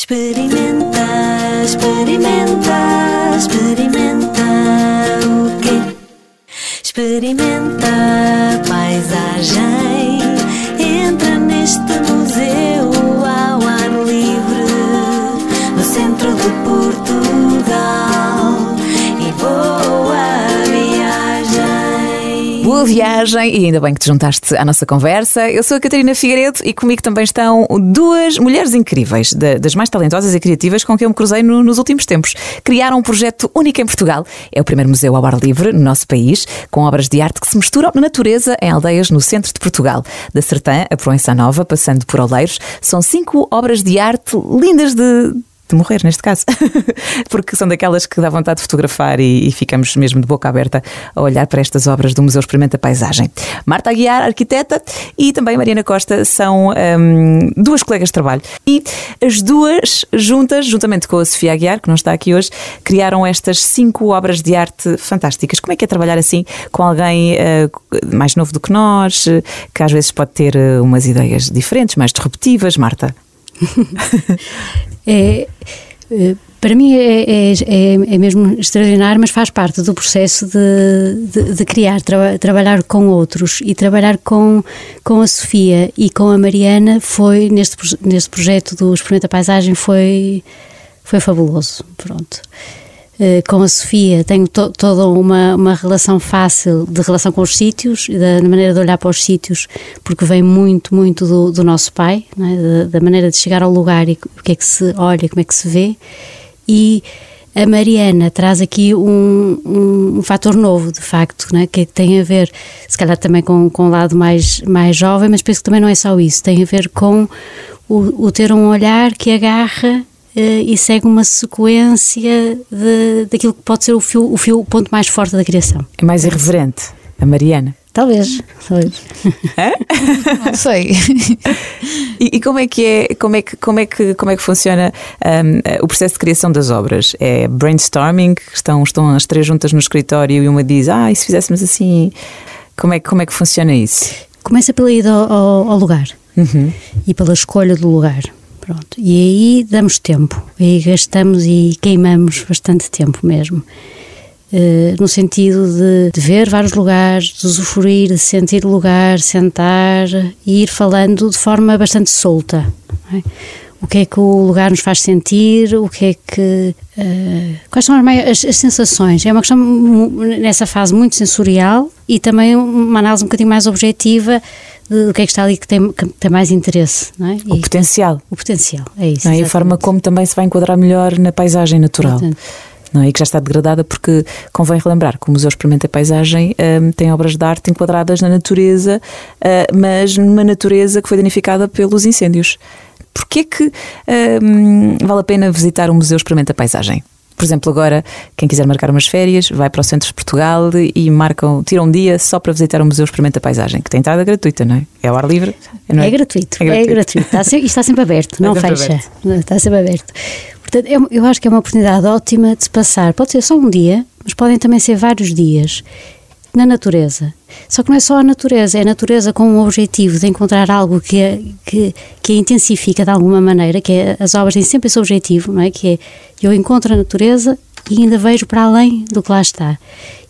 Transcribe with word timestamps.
Experimenta, 0.00 1.06
experimenta, 1.62 3.36
experimenta 3.36 4.46
o 5.26 5.60
quê? 5.60 5.94
Experimenta 6.82 8.62
paisagem. 8.66 10.20
Entra 10.78 11.36
neste 11.36 11.92
museu 12.10 12.90
ao 13.26 13.60
ar 13.60 13.90
livre, 14.06 14.64
no 15.76 15.84
centro 15.84 16.34
de 16.34 16.48
Portugal. 16.64 17.49
Boa 22.80 22.88
viagem 22.88 23.60
e 23.60 23.66
ainda 23.66 23.78
bem 23.78 23.92
que 23.92 24.00
te 24.00 24.06
juntaste 24.06 24.56
à 24.56 24.64
nossa 24.64 24.86
conversa. 24.86 25.50
Eu 25.50 25.62
sou 25.62 25.76
a 25.76 25.80
Catarina 25.80 26.14
Figueiredo 26.14 26.60
e 26.64 26.72
comigo 26.72 27.02
também 27.02 27.24
estão 27.24 27.66
duas 27.78 28.38
mulheres 28.38 28.72
incríveis, 28.72 29.34
da- 29.34 29.58
das 29.58 29.74
mais 29.74 29.90
talentosas 29.90 30.34
e 30.34 30.40
criativas 30.40 30.82
com 30.82 30.96
quem 30.96 31.04
eu 31.04 31.10
me 31.10 31.14
cruzei 31.14 31.42
no- 31.42 31.62
nos 31.62 31.76
últimos 31.76 32.06
tempos. 32.06 32.34
Criaram 32.64 32.96
um 32.96 33.02
projeto 33.02 33.50
único 33.54 33.82
em 33.82 33.84
Portugal. 33.84 34.24
É 34.50 34.62
o 34.62 34.64
primeiro 34.64 34.88
museu 34.88 35.14
ao 35.14 35.26
ar 35.26 35.38
livre 35.38 35.74
no 35.74 35.80
nosso 35.80 36.06
país, 36.06 36.46
com 36.70 36.80
obras 36.80 37.06
de 37.06 37.20
arte 37.20 37.38
que 37.42 37.48
se 37.50 37.58
misturam 37.58 37.92
na 37.94 38.00
natureza 38.00 38.56
em 38.62 38.70
aldeias 38.70 39.10
no 39.10 39.20
centro 39.20 39.52
de 39.52 39.60
Portugal. 39.60 40.02
Da 40.32 40.40
Sertã 40.40 40.86
a 40.90 40.96
Proença 40.96 41.34
Nova, 41.34 41.66
passando 41.66 42.06
por 42.06 42.18
Oleiros, 42.18 42.58
são 42.80 43.02
cinco 43.02 43.46
obras 43.50 43.82
de 43.82 43.98
arte 43.98 44.38
lindas 44.58 44.94
de 44.94 45.34
de 45.70 45.76
morrer, 45.76 46.00
neste 46.04 46.22
caso, 46.22 46.44
porque 47.30 47.56
são 47.56 47.66
daquelas 47.66 48.06
que 48.06 48.20
dá 48.20 48.28
vontade 48.28 48.56
de 48.58 48.62
fotografar 48.62 49.20
e, 49.20 49.48
e 49.48 49.52
ficamos 49.52 49.96
mesmo 49.96 50.20
de 50.20 50.26
boca 50.26 50.48
aberta 50.48 50.82
a 51.14 51.20
olhar 51.20 51.46
para 51.46 51.60
estas 51.60 51.86
obras 51.86 52.14
do 52.14 52.22
Museu 52.22 52.40
Experimenta 52.40 52.78
Paisagem. 52.78 53.30
Marta 53.64 53.90
Aguiar, 53.90 54.22
arquiteta, 54.22 54.82
e 55.16 55.32
também 55.32 55.56
Mariana 55.56 55.82
Costa 55.82 56.24
são 56.24 56.70
hum, 56.70 57.50
duas 57.56 57.82
colegas 57.82 58.08
de 58.08 58.12
trabalho. 58.12 58.42
E 58.66 58.82
as 59.24 59.42
duas, 59.42 60.04
juntas, 60.12 60.66
juntamente 60.66 61.08
com 61.08 61.18
a 61.18 61.24
Sofia 61.24 61.52
Aguiar, 61.52 61.80
que 61.80 61.88
não 61.88 61.94
está 61.94 62.12
aqui 62.12 62.34
hoje, 62.34 62.50
criaram 62.84 63.26
estas 63.26 63.60
cinco 63.62 64.08
obras 64.08 64.42
de 64.42 64.54
arte 64.54 64.96
fantásticas. 64.96 65.60
Como 65.60 65.72
é 65.72 65.76
que 65.76 65.84
é 65.84 65.88
trabalhar 65.88 66.18
assim 66.18 66.44
com 66.72 66.82
alguém 66.82 67.36
eh, 67.36 67.70
mais 68.12 68.36
novo 68.36 68.52
do 68.52 68.60
que 68.60 68.72
nós, 68.72 69.26
que 69.74 69.82
às 69.82 69.92
vezes 69.92 70.10
pode 70.10 70.32
ter 70.32 70.56
eh, 70.56 70.80
umas 70.80 71.06
ideias 71.06 71.50
diferentes, 71.50 71.96
mais 71.96 72.12
disruptivas, 72.12 72.76
Marta? 72.76 73.14
É, 75.06 75.46
eh, 76.10 76.36
para 76.60 76.74
mim 76.74 76.94
é, 76.94 77.22
é, 77.22 77.52
é, 77.52 77.92
é 77.94 78.18
mesmo 78.18 78.58
extraordinário, 78.60 79.20
mas 79.20 79.30
faz 79.30 79.48
parte 79.48 79.80
do 79.82 79.94
processo 79.94 80.46
de, 80.46 81.26
de, 81.26 81.54
de 81.54 81.64
criar, 81.64 82.00
traba- 82.02 82.38
trabalhar 82.38 82.82
com 82.82 83.08
outros 83.08 83.60
e 83.64 83.74
trabalhar 83.74 84.18
com, 84.18 84.62
com 85.02 85.20
a 85.22 85.26
Sofia 85.26 85.90
e 85.96 86.10
com 86.10 86.28
a 86.28 86.36
Mariana 86.36 87.00
foi, 87.00 87.48
neste, 87.48 87.76
neste 88.02 88.28
projeto 88.28 88.76
do 88.76 88.92
Experimenta 88.92 89.28
Paisagem, 89.28 89.74
foi, 89.74 90.44
foi 91.02 91.18
fabuloso. 91.20 91.82
Pronto. 91.96 92.42
Eh, 93.22 93.42
Com 93.46 93.60
a 93.62 93.68
Sofia 93.68 94.24
tenho 94.24 94.48
to- 94.48 94.70
toda 94.70 95.06
uma, 95.06 95.54
uma 95.54 95.74
relação 95.74 96.18
fácil 96.18 96.86
de 96.88 97.02
relação 97.02 97.30
com 97.30 97.42
os 97.42 97.54
sítios, 97.54 98.08
e 98.08 98.18
da 98.18 98.40
maneira 98.42 98.72
de 98.72 98.80
olhar 98.80 98.96
para 98.96 99.10
os 99.10 99.22
sítios, 99.22 99.68
porque 100.02 100.24
vem 100.24 100.42
muito, 100.42 100.94
muito 100.94 101.26
do, 101.26 101.52
do 101.52 101.62
nosso 101.62 101.92
pai, 101.92 102.24
é? 102.38 102.84
da, 102.86 102.98
da 102.98 103.00
maneira 103.04 103.30
de 103.30 103.36
chegar 103.36 103.62
ao 103.62 103.70
lugar 103.70 104.08
e 104.08 104.18
o 104.38 104.42
que 104.42 104.52
é 104.52 104.54
que 104.54 104.64
se 104.64 104.94
olha, 104.96 105.28
como 105.28 105.40
é 105.40 105.44
que 105.44 105.54
se 105.54 105.68
vê. 105.68 105.96
E 106.66 107.02
a 107.54 107.66
Mariana 107.66 108.30
traz 108.30 108.62
aqui 108.62 108.94
um, 108.94 109.60
um, 109.66 110.18
um 110.20 110.22
fator 110.22 110.56
novo, 110.56 110.90
de 110.90 111.00
facto, 111.02 111.54
é? 111.54 111.66
que 111.66 111.84
tem 111.84 112.20
a 112.20 112.24
ver, 112.24 112.50
se 112.88 112.96
calhar 112.96 113.18
também 113.18 113.42
com, 113.42 113.68
com 113.68 113.86
o 113.88 113.90
lado 113.90 114.16
mais, 114.16 114.62
mais 114.62 114.96
jovem, 114.96 115.28
mas 115.28 115.42
penso 115.42 115.60
que 115.60 115.64
também 115.64 115.80
não 115.80 115.88
é 115.88 115.94
só 115.94 116.18
isso, 116.18 116.42
tem 116.42 116.62
a 116.62 116.64
ver 116.64 116.88
com 116.88 117.28
o, 117.86 118.26
o 118.26 118.32
ter 118.32 118.50
um 118.50 118.68
olhar 118.68 119.12
que 119.12 119.30
agarra 119.32 120.06
e 120.36 120.76
segue 120.76 121.06
uma 121.06 121.24
sequência 121.24 122.58
de, 122.70 123.26
daquilo 123.30 123.52
que 123.54 123.62
pode 123.62 123.84
ser 123.84 123.92
o 123.94 124.00
fio, 124.00 124.32
o 124.32 124.36
fio, 124.36 124.60
o 124.60 124.64
ponto 124.64 124.88
mais 124.90 125.06
forte 125.08 125.34
da 125.36 125.44
criação. 125.44 125.84
É 125.98 126.04
mais 126.04 126.24
irreverente, 126.24 126.84
a 127.20 127.26
Mariana. 127.26 127.74
Talvez, 127.92 128.40
talvez. 128.68 128.92
Não 130.46 130.54
sei. 130.54 130.92
E, 132.20 132.36
e 132.36 132.40
como 132.40 132.58
é 132.60 132.66
que 132.68 132.84
é, 132.84 133.14
como 133.16 133.34
é 133.34 133.42
que, 133.42 133.56
como 133.56 133.80
é 133.80 133.86
que, 133.86 134.14
como 134.14 134.30
é 134.30 134.36
que 134.36 134.42
funciona 134.42 134.92
hum, 135.44 135.60
o 135.82 135.88
processo 135.88 136.14
de 136.14 136.20
criação 136.20 136.52
das 136.52 136.70
obras? 136.70 137.16
É 137.18 137.48
brainstorming, 137.48 138.36
estão, 138.54 138.82
estão 138.84 139.08
as 139.10 139.26
três 139.26 139.44
juntas 139.44 139.72
no 139.72 139.78
escritório 139.80 140.42
e 140.42 140.48
uma 140.48 140.62
diz, 140.62 140.88
ah, 140.88 141.10
e 141.10 141.16
se 141.16 141.26
fizéssemos 141.26 141.62
assim? 141.64 142.12
Como 142.76 142.94
é, 142.94 143.00
que- 143.00 143.08
como 143.08 143.22
é 143.22 143.26
que 143.26 143.32
funciona 143.32 143.74
isso? 143.74 144.14
Começa 144.44 144.72
pela 144.72 144.90
ida 144.92 145.10
ao, 145.10 145.32
ao- 145.32 145.70
ao 145.72 145.78
lugar 145.78 146.06
e 147.06 147.12
pela 147.12 147.32
escolha 147.34 147.74
do 147.74 147.88
lugar. 147.90 148.22
Pronto. 148.70 148.96
E 148.98 149.10
aí 149.58 149.66
damos 149.68 149.98
tempo, 149.98 150.40
aí 150.60 150.78
gastamos 150.80 151.44
e 151.44 151.76
queimamos 151.80 152.44
bastante 152.48 152.88
tempo 152.88 153.18
mesmo. 153.24 153.64
Eh, 154.52 154.94
no 155.00 155.08
sentido 155.08 155.66
de, 155.66 156.12
de 156.12 156.20
ver 156.20 156.48
vários 156.48 156.72
lugares, 156.74 157.26
de 157.40 157.46
usufruir, 157.48 158.08
de 158.10 158.18
sentir 158.18 158.64
o 158.64 158.68
lugar, 158.68 159.18
sentar 159.18 160.06
e 160.46 160.62
ir 160.62 160.68
falando 160.68 161.28
de 161.30 161.36
forma 161.36 161.76
bastante 161.76 162.10
solta. 162.10 162.64
é? 163.12 163.22
O 163.82 163.86
que 163.88 163.98
é 163.98 164.04
que 164.04 164.20
o 164.20 164.46
lugar 164.46 164.70
nos 164.70 164.80
faz 164.80 165.00
sentir, 165.00 165.74
o 165.74 165.88
que 165.88 166.04
é 166.04 166.14
que. 166.14 166.74
eh, 166.96 167.54
quais 167.72 167.84
são 167.84 167.96
as, 168.08 168.44
as- 168.44 168.56
sensações? 168.56 169.26
É 169.26 169.32
uma 169.32 169.40
questão 169.40 169.56
nessa 170.38 170.64
fase 170.66 170.94
muito 170.94 171.16
sensorial 171.16 171.90
e 172.08 172.20
também 172.20 172.54
uma 172.54 173.00
análise 173.00 173.24
um 173.24 173.26
bocadinho 173.26 173.48
mais 173.48 173.66
objetiva 173.66 174.40
do 174.90 175.14
que 175.14 175.22
é 175.22 175.26
que 175.26 175.30
está 175.32 175.44
ali 175.44 175.56
que 175.56 175.66
tem, 175.68 175.92
que 175.92 176.06
tem 176.06 176.30
mais 176.30 176.50
interesse. 176.50 177.12
Não 177.18 177.28
é? 177.28 177.34
O 177.46 177.56
E- 177.56 177.60
potencial. 177.60 178.20
o 178.30 178.36
potencial, 178.36 178.84
é 178.98 179.08
isso. 179.08 179.26
não 179.28 179.34
é? 179.34 179.38
E 179.38 179.42
a 179.42 179.46
forma 179.48 179.78
como 179.78 180.00
também 180.00 180.26
se 180.26 180.34
vai 180.34 180.44
enquadrar 180.44 180.76
melhor 180.76 181.18
na 181.18 181.30
paisagem 181.32 181.78
natural. 181.78 182.12
Exatamente. 182.12 182.38
Não 182.92 183.02
é? 183.02 183.08
E 183.08 183.12
que 183.12 183.20
já 183.20 183.22
está 183.22 183.38
degradada 183.38 183.84
porque 183.84 184.24
convém 184.52 184.80
relembrar 184.80 185.16
que 185.16 185.28
o 185.28 185.32
Museu 185.32 185.48
Experimenta 185.48 185.88
Paisagem 185.88 186.56
hum, 186.82 186.90
tem 186.90 187.12
obras 187.12 187.36
de 187.36 187.44
arte 187.44 187.70
enquadradas 187.70 188.20
na 188.20 188.28
natureza, 188.28 189.00
ah, 189.40 189.66
mas 189.72 190.16
numa 190.18 190.42
natureza 190.42 191.00
que 191.00 191.08
foi 191.08 191.16
danificada 191.16 191.68
pelos 191.68 192.04
incêndios. 192.04 192.58
Porquê 193.14 193.44
que 193.44 193.72
hum, 194.42 194.96
vale 195.04 195.20
a 195.20 195.24
pena 195.24 195.52
visitar 195.52 195.88
o 195.88 195.94
Museu 195.94 196.16
Experimenta 196.16 196.52
Paisagem? 196.52 197.04
Por 197.40 197.44
exemplo, 197.46 197.72
agora, 197.72 198.04
quem 198.36 198.46
quiser 198.46 198.66
marcar 198.66 198.90
umas 198.90 199.06
férias, 199.06 199.48
vai 199.48 199.70
para 199.70 199.80
o 199.80 199.84
centro 199.84 200.06
de 200.06 200.12
Portugal 200.14 200.70
e 200.94 201.10
marcam, 201.10 201.62
tiram 201.64 201.84
um 201.84 201.90
dia 201.90 202.18
só 202.18 202.38
para 202.38 202.52
visitar 202.52 202.82
o 202.82 202.84
Museu 202.84 203.04
Experimenta 203.04 203.40
Paisagem, 203.40 203.80
que 203.80 203.88
tem 203.88 203.98
entrada 204.00 204.22
gratuita, 204.22 204.64
não 204.64 204.76
é? 204.76 204.82
É 205.02 205.08
ao 205.08 205.16
ar 205.16 205.24
livre. 205.26 205.56
não 205.88 206.02
É 206.02 206.10
gratuito, 206.10 206.62
É 206.62 206.66
é 206.66 206.66
gratuito. 206.66 206.90
gratuito. 206.90 207.26
Está, 207.26 207.42
sempre, 207.44 207.66
está 207.66 207.82
sempre 207.82 208.02
aberto, 208.02 208.42
não 208.42 208.52
sempre 208.54 208.76
fecha. 208.76 208.84
aberto. 209.24 209.40
Está 209.40 209.58
sempre 209.58 209.78
aberto. 209.78 210.12
Portanto, 210.60 210.86
é 210.86 210.98
uma- 210.98 211.08
eu 211.10 211.24
acho 211.24 211.40
que 211.40 211.48
é 211.48 211.50
uma 211.50 211.58
oportunidade 211.58 212.06
ótima 212.06 212.54
de 212.54 212.64
se 212.64 212.70
passar. 212.70 213.12
Pode 213.14 213.30
ser 213.32 213.42
só 213.42 213.56
um 213.56 213.68
dia, 213.70 214.04
mas 214.22 214.34
podem 214.34 214.58
também 214.58 214.78
ser 214.78 214.94
vários 214.96 215.34
dias 215.34 215.82
na 216.54 216.66
natureza. 216.66 217.32
Só 217.68 217.82
que 217.82 217.90
não 217.90 217.96
é 217.96 218.00
só 218.00 218.18
a 218.18 218.22
natureza, 218.22 218.78
é 218.78 218.82
a 218.82 218.84
natureza 218.84 219.32
com 219.32 219.56
o 219.56 219.64
objetivo 219.64 220.18
de 220.18 220.26
encontrar 220.26 220.70
algo 220.70 221.00
que 221.00 221.22
a, 221.22 221.38
que, 221.64 221.94
que 222.22 222.32
a 222.32 222.36
intensifica 222.36 223.04
de 223.04 223.10
alguma 223.10 223.40
maneira, 223.40 223.80
que 223.80 223.92
é, 223.92 224.16
as 224.18 224.34
obras 224.34 224.54
têm 224.54 224.62
sempre 224.62 224.88
esse 224.88 224.98
objetivo, 224.98 225.52
não 225.52 225.62
é? 225.62 225.70
Que 225.70 225.88
é 225.88 225.98
eu 226.42 226.52
encontro 226.52 226.94
a 226.94 226.96
natureza 226.96 227.58
e 227.90 228.02
ainda 228.02 228.18
vejo 228.18 228.46
para 228.46 228.62
além 228.62 229.04
do 229.10 229.22
que 229.22 229.30
lá 229.30 229.40
está. 229.40 229.78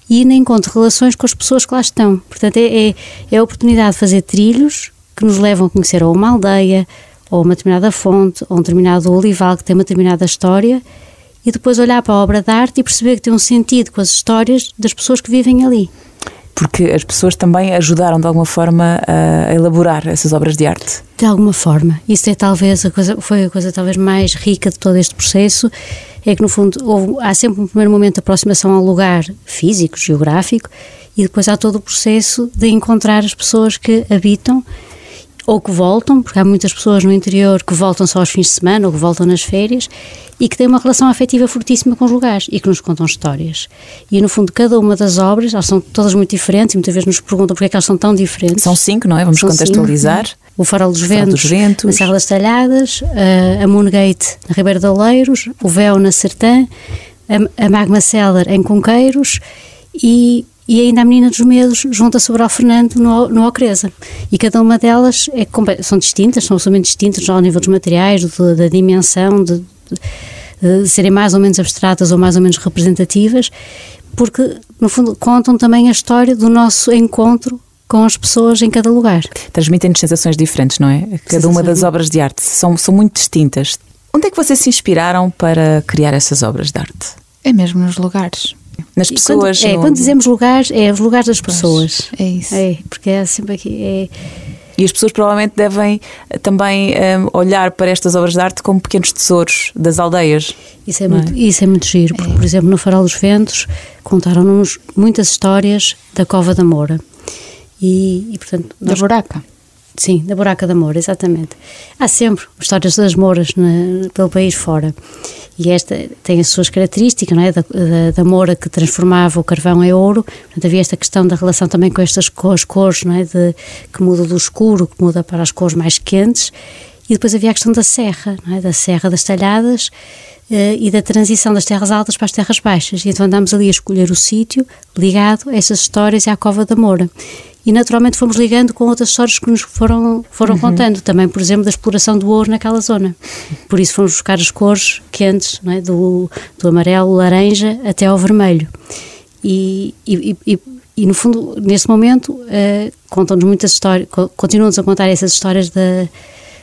E 0.09 0.21
ainda 0.21 0.35
encontro 0.35 0.73
relações 0.73 1.15
com 1.15 1.25
as 1.25 1.35
pessoas 1.35 1.65
que 1.65 1.73
lá 1.73 1.81
estão. 1.81 2.19
Portanto, 2.29 2.57
é, 2.57 2.89
é, 2.89 2.95
é 3.31 3.37
a 3.37 3.43
oportunidade 3.43 3.93
de 3.93 3.99
fazer 3.99 4.23
trilhos 4.23 4.91
que 5.17 5.25
nos 5.25 5.39
levam 5.39 5.67
a 5.67 5.71
conhecer 5.71 6.03
ou 6.03 6.13
uma 6.15 6.31
aldeia, 6.31 6.87
ou 7.31 7.43
uma 7.43 7.55
determinada 7.55 7.93
fonte, 7.93 8.45
ou 8.49 8.59
um 8.59 8.61
determinado 8.61 9.13
olival 9.13 9.57
que 9.57 9.63
tem 9.63 9.75
uma 9.75 9.85
determinada 9.85 10.25
história, 10.25 10.83
e 11.45 11.53
depois 11.53 11.79
olhar 11.79 12.03
para 12.03 12.15
a 12.15 12.23
obra 12.23 12.43
de 12.43 12.51
arte 12.51 12.81
e 12.81 12.83
perceber 12.83 13.17
que 13.17 13.23
tem 13.23 13.33
um 13.33 13.39
sentido 13.39 13.93
com 13.93 14.01
as 14.01 14.11
histórias 14.11 14.73
das 14.79 14.93
pessoas 14.93 15.21
que 15.21 15.31
vivem 15.31 15.65
ali. 15.65 15.89
Porque 16.55 16.85
as 16.85 17.05
pessoas 17.05 17.35
também 17.35 17.75
ajudaram 17.75 18.21
de 18.21 18.27
alguma 18.27 18.45
forma 18.45 19.01
a 19.07 19.55
elaborar 19.55 20.07
essas 20.07 20.33
obras 20.33 20.57
de 20.57 20.67
arte. 20.67 21.03
De 21.17 21.25
alguma 21.25 21.53
forma. 21.53 22.01
Isso 22.09 22.29
é 22.29 22.35
talvez 22.35 22.85
a 22.85 22.91
coisa, 22.91 23.17
foi 23.21 23.45
a 23.45 23.51
coisa 23.51 23.73
talvez 23.73 23.97
mais 23.97 24.35
rica 24.35 24.71
de 24.71 24.79
todo 24.79 24.97
este 24.97 25.15
processo, 25.15 25.71
é 26.25 26.37
que 26.37 26.43
no 26.43 26.49
fundo 26.49 26.79
houve, 26.85 27.15
há 27.21 27.33
sempre 27.33 27.63
um 27.63 27.67
primeiro 27.67 27.91
momento 27.91 28.15
de 28.15 28.21
aproximação 28.21 28.73
ao 28.73 28.85
lugar 28.85 29.25
físico, 29.45 29.99
geográfico, 29.99 30.69
e 31.17 31.23
depois 31.23 31.49
há 31.49 31.57
todo 31.57 31.77
o 31.77 31.81
processo 31.81 32.51
de 32.55 32.69
encontrar 32.69 33.25
as 33.25 33.35
pessoas 33.35 33.77
que 33.77 34.05
habitam 34.11 34.65
ou 35.51 35.61
que 35.61 35.73
voltam, 35.73 36.23
porque 36.23 36.39
há 36.39 36.45
muitas 36.45 36.73
pessoas 36.73 37.03
no 37.03 37.13
interior 37.13 37.61
que 37.65 37.75
voltam 37.75 38.07
só 38.07 38.21
aos 38.21 38.31
fins 38.31 38.47
de 38.47 38.53
semana 38.53 38.87
ou 38.87 38.93
que 38.93 38.99
voltam 39.01 39.27
nas 39.27 39.43
férias 39.43 39.91
e 40.39 40.49
que 40.49 40.57
têm 40.57 40.69
uma 40.69 40.79
relação 40.79 41.09
afetiva 41.09 41.49
fortíssima 41.49 41.97
com 41.97 42.05
os 42.05 42.11
lugares 42.13 42.47
e 42.53 42.61
que 42.61 42.69
nos 42.69 42.81
contam 42.81 43.05
histórias. 43.05 43.69
E 44.13 44.23
no 44.23 44.29
fundo, 44.29 44.53
cada 44.53 44.79
uma 44.79 44.95
das 44.95 45.19
obras, 45.19 45.53
elas 45.53 45.67
são 45.67 45.81
todas 45.81 46.15
muito 46.15 46.31
diferentes 46.31 46.75
e 46.75 46.79
muitas 46.79 46.95
vezes 46.95 47.05
nos 47.05 47.21
perguntam 47.21 47.57
porque 47.57 47.65
é 47.65 47.69
que 47.69 47.75
elas 47.75 47.85
são 47.85 47.99
tão 47.99 48.15
diferentes. 48.15 48.63
São 48.63 48.77
cinco, 48.77 49.09
não 49.09 49.19
é? 49.19 49.25
Vamos 49.25 49.41
São 49.41 49.49
contextualizar. 49.49 50.29
cinco. 50.29 50.39
O 50.57 50.63
Farol 50.63 50.93
dos, 50.93 51.01
Farol 51.01 51.17
Ventos, 51.17 51.41
dos 51.43 51.51
Ventos. 51.51 51.85
na 51.85 51.93
Serra 51.93 52.13
das 52.13 52.27
Talhadas, 52.27 53.03
a, 53.61 53.65
a 53.65 53.67
Moongate 53.67 54.39
na 54.49 54.55
Ribeira 54.55 54.79
de 54.79 54.87
Oleiros, 54.87 55.49
o 55.61 55.69
Véu 55.69 55.99
na 55.99 56.13
Sertã, 56.13 56.65
a, 57.29 57.67
a 57.67 57.69
Magma 57.69 58.01
Cellar 58.01 58.49
em 58.49 58.63
Conqueiros 58.63 59.41
e, 60.01 60.47
e 60.71 60.81
ainda 60.81 61.01
a 61.01 61.05
Menina 61.05 61.29
dos 61.31 61.41
Medos 61.41 61.85
junta-se 61.91 62.31
ao 62.31 62.49
Fernando 62.49 62.95
no, 62.95 63.29
no 63.29 63.45
Ocreza. 63.45 63.93
E 64.31 64.39
cada 64.39 64.63
uma 64.63 64.79
delas 64.79 65.29
é, 65.33 65.45
são 65.83 65.99
distintas, 65.99 66.45
são 66.45 66.55
absolutamente 66.55 66.85
distintas 66.85 67.29
ao 67.29 67.41
nível 67.41 67.59
dos 67.59 67.67
materiais, 67.67 68.25
do, 68.25 68.55
da 68.55 68.69
dimensão, 68.69 69.43
de, 69.43 69.65
de, 70.63 70.83
de 70.83 70.89
serem 70.89 71.11
mais 71.11 71.35
ou 71.35 71.41
menos 71.41 71.59
abstratas 71.59 72.13
ou 72.13 72.19
mais 72.19 72.37
ou 72.37 72.43
menos 72.43 72.57
representativas, 72.57 73.51
porque, 74.15 74.59
no 74.81 74.89
fundo, 74.89 75.17
contam 75.17 75.59
também 75.59 75.89
a 75.89 75.91
história 75.91 76.37
do 76.37 76.49
nosso 76.49 76.93
encontro 76.93 77.61
com 77.89 78.05
as 78.05 78.17
pessoas 78.17 78.63
em 78.63 78.71
cada 78.71 78.89
lugar. 78.91 79.25
Transmitem-nos 79.53 79.99
sensações 79.99 80.37
diferentes, 80.37 80.79
não 80.79 80.89
é? 80.89 81.19
Cada 81.27 81.49
uma 81.49 81.65
das 81.65 81.83
obras 81.83 82.09
de 82.09 82.21
arte 82.21 82.43
são, 82.43 82.77
são 82.77 82.95
muito 82.95 83.15
distintas. 83.15 83.77
Onde 84.15 84.29
é 84.29 84.31
que 84.31 84.37
vocês 84.37 84.61
se 84.61 84.69
inspiraram 84.69 85.31
para 85.31 85.83
criar 85.85 86.15
essas 86.15 86.45
obras 86.45 86.71
de 86.71 86.79
arte? 86.79 87.17
É 87.43 87.53
mesmo 87.53 87.81
nos 87.81 87.97
lugares. 87.97 88.55
Nas 88.97 89.11
pessoas. 89.11 89.61
Quando, 89.61 89.71
é, 89.71 89.75
no... 89.75 89.81
quando 89.81 89.95
dizemos 89.95 90.27
lugares, 90.27 90.71
é 90.71 90.93
os 90.93 90.99
lugares 90.99 91.27
das 91.27 91.41
pessoas. 91.41 92.09
Pois, 92.17 92.21
é 92.21 92.31
isso. 92.31 92.55
É, 92.55 92.79
porque 92.89 93.11
é 93.11 93.25
sempre 93.25 93.55
aqui. 93.55 93.83
É... 93.83 94.09
E 94.79 94.85
as 94.85 94.93
pessoas 94.93 95.13
provavelmente 95.13 95.53
devem 95.55 96.01
eh, 96.31 96.39
também 96.39 96.93
um, 96.93 96.95
eh, 96.95 97.19
olhar 97.35 97.71
para 97.73 97.91
estas 97.91 98.15
obras 98.15 98.33
de 98.33 98.41
arte 98.41 98.63
como 98.63 98.81
pequenos 98.81 99.13
tesouros 99.13 99.73
das 99.77 99.99
aldeias. 99.99 100.55
Isso 100.87 101.05
é, 101.05 101.09
muito, 101.09 101.35
é? 101.35 101.37
Isso 101.37 101.63
é 101.63 101.67
muito 101.67 101.87
giro, 101.87 102.15
porque, 102.15 102.33
é. 102.33 102.35
por 102.35 102.45
exemplo, 102.45 102.71
no 102.71 102.79
Farol 102.79 103.03
dos 103.03 103.13
Ventos 103.13 103.67
contaram-nos 104.03 104.79
muitas 104.97 105.31
histórias 105.33 105.97
da 106.15 106.25
Cova 106.25 106.55
da 106.55 106.65
Moura. 106.65 106.99
E, 107.81 108.31
e 108.33 108.39
portanto, 108.39 108.75
nós, 108.81 108.99
da 108.99 109.01
buraca. 109.07 109.45
Sim, 109.97 110.25
da 110.25 110.35
Buraca 110.35 110.67
da 110.67 110.75
Moura, 110.75 110.99
exatamente. 110.99 111.51
Há 111.99 112.09
sempre 112.09 112.47
histórias 112.59 112.97
das 112.97 113.15
Mouras 113.15 113.55
na, 113.57 114.09
pelo 114.15 114.31
país 114.31 114.55
fora. 114.55 114.95
E 115.59 115.71
esta 115.71 116.09
tem 116.23 116.41
as 116.41 116.49
suas 116.49 116.71
características, 116.71 117.37
não 117.37 117.45
é? 117.45 117.53
Da, 117.53 117.61
da, 117.61 118.11
da, 118.17 118.25
Moura 118.25 118.57
que 118.57 118.69
transformava 118.71 119.39
o 119.39 119.45
carvão 119.45 119.85
em 119.85 119.93
ouro. 119.93 120.23
Portanto, 120.23 120.65
havia 120.65 120.81
esta 120.81 120.97
questão 120.97 121.27
da 121.27 121.37
relação 121.37 121.69
também 121.69 121.91
com 121.91 122.01
estas 122.01 122.31
cores, 122.31 122.65
cores 122.65 123.05
não 123.05 123.15
é? 123.15 123.25
De, 123.25 123.55
que 123.93 124.03
muda 124.03 124.25
do 124.25 124.37
escuro, 124.37 124.87
que 124.87 125.03
muda 125.03 125.23
para 125.23 125.43
as 125.43 125.53
cores 125.53 125.75
mais 125.75 125.99
quentes. 125.99 126.51
E 127.09 127.13
depois 127.13 127.35
havia 127.35 127.51
a 127.51 127.53
questão 127.53 127.73
da 127.73 127.83
serra, 127.83 128.37
não 128.47 128.57
é? 128.57 128.61
Da 128.61 128.73
serra 128.73 129.11
das 129.11 129.23
talhadas 129.23 129.91
eh, 130.51 130.77
e 130.81 130.91
da 130.91 131.03
transição 131.03 131.53
das 131.53 131.67
terras 131.67 131.91
altas 131.91 132.17
para 132.17 132.25
as 132.25 132.33
terras 132.33 132.59
baixas. 132.59 133.05
E 133.05 133.11
então 133.11 133.27
andámos 133.27 133.53
ali 133.53 133.67
a 133.67 133.71
escolher 133.71 134.11
o 134.11 134.17
sítio 134.17 134.67
ligado 134.97 135.51
a 135.51 135.55
essas 135.55 135.81
histórias 135.81 136.25
e 136.27 136.31
à 136.31 136.37
Cova 136.37 136.65
da 136.65 136.75
Moura 136.75 137.11
e 137.65 137.73
naturalmente 137.73 138.17
fomos 138.17 138.37
ligando 138.37 138.73
com 138.73 138.85
outras 138.85 139.11
histórias 139.11 139.39
que 139.39 139.51
nos 139.51 139.61
foram, 139.61 140.25
foram 140.31 140.55
uhum. 140.55 140.61
contando, 140.61 141.01
também, 141.01 141.29
por 141.29 141.43
exemplo, 141.43 141.65
da 141.65 141.71
exploração 141.71 142.19
do 142.19 142.29
ouro 142.29 142.51
naquela 142.51 142.81
zona. 142.81 143.15
Por 143.69 143.79
isso 143.79 143.95
fomos 143.95 144.13
buscar 144.13 144.39
as 144.39 144.51
cores 144.51 145.03
quentes, 145.13 145.61
é? 145.67 145.81
do, 145.81 146.31
do 146.59 146.69
amarelo, 146.69 147.15
laranja 147.15 147.79
até 147.85 148.07
ao 148.07 148.17
vermelho. 148.17 148.67
E, 149.45 149.95
e, 150.07 150.37
e, 150.47 150.59
e 150.97 151.07
no 151.07 151.15
fundo, 151.15 151.57
nesse 151.61 151.89
momento, 151.89 152.33
uh, 152.33 152.93
contam-nos 153.09 153.45
muitas 153.45 153.73
histórias, 153.73 154.09
continuam-nos 154.37 154.79
a 154.79 154.83
contar 154.83 155.09
essas 155.09 155.33
histórias 155.33 155.71
da 155.71 156.09